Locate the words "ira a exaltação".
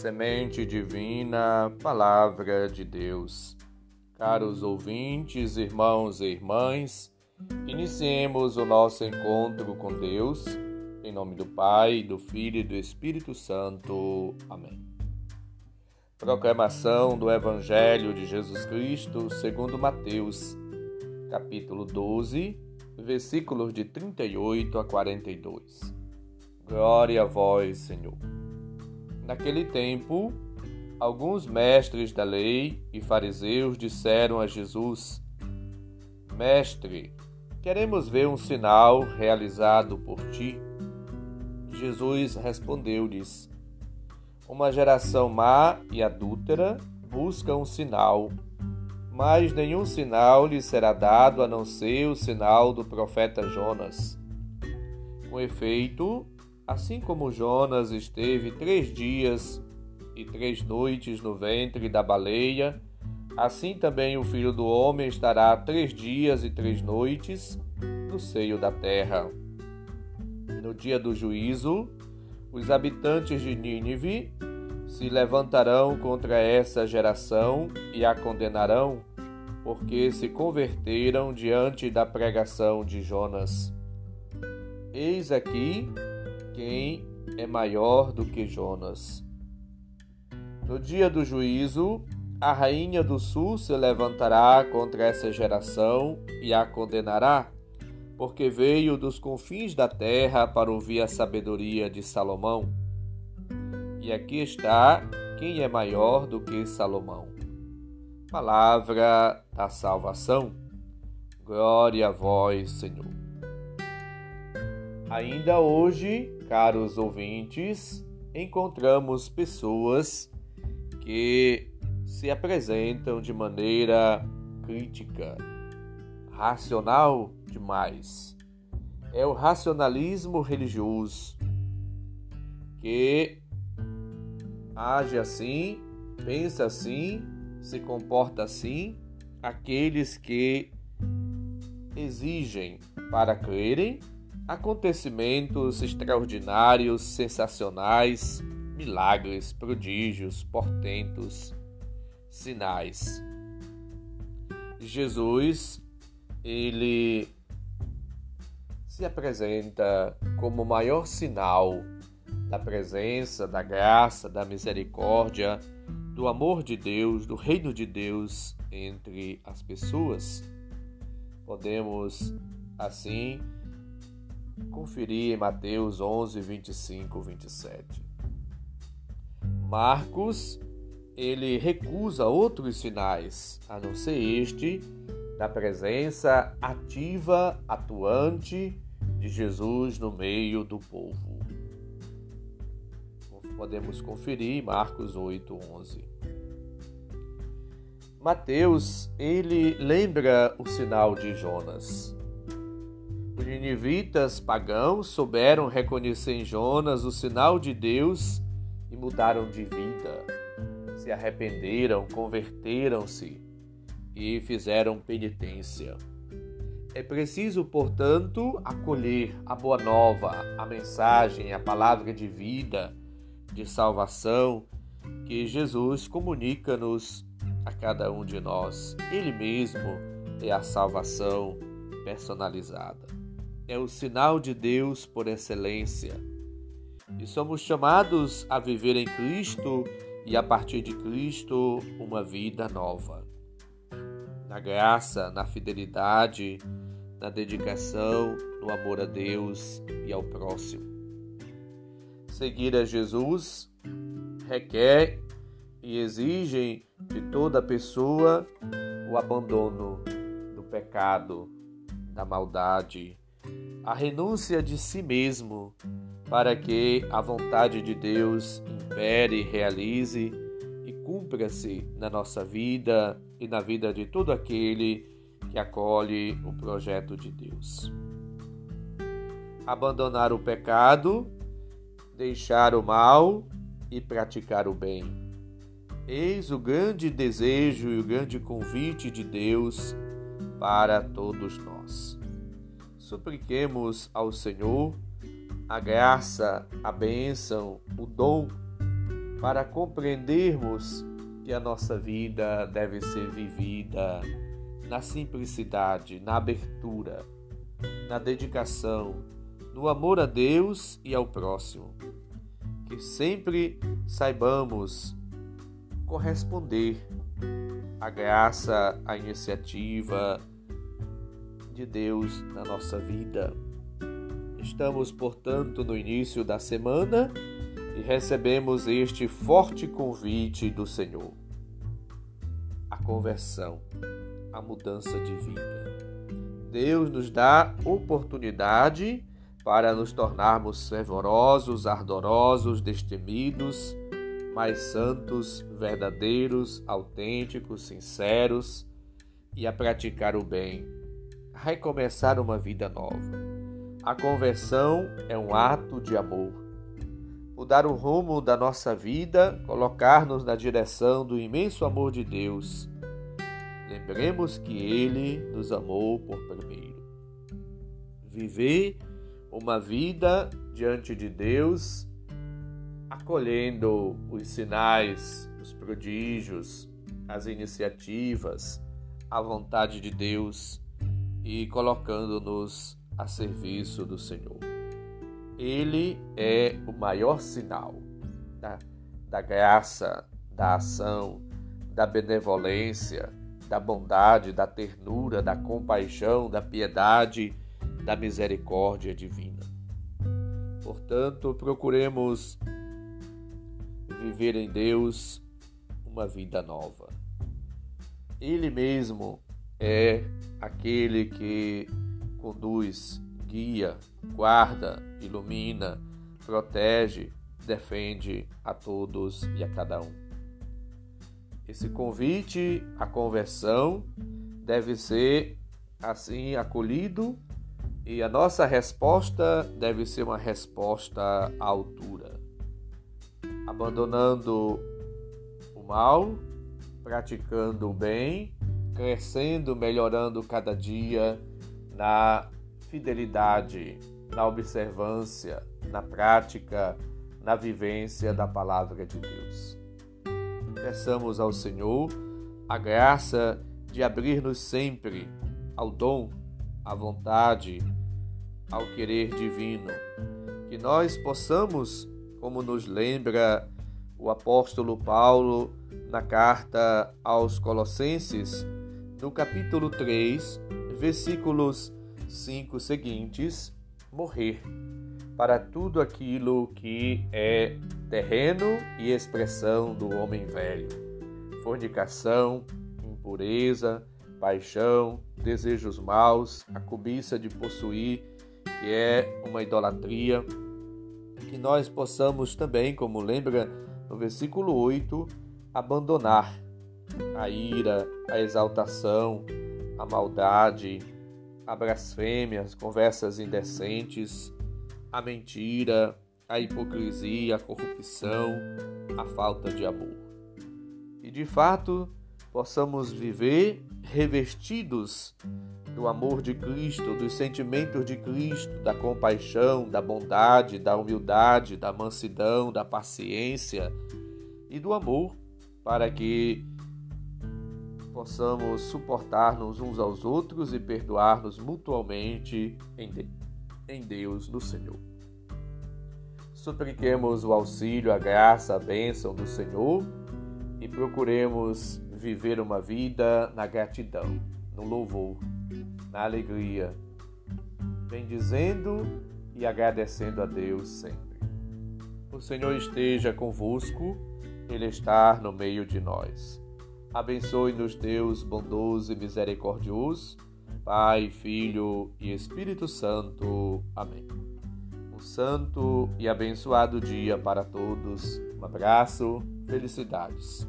497.48-499.44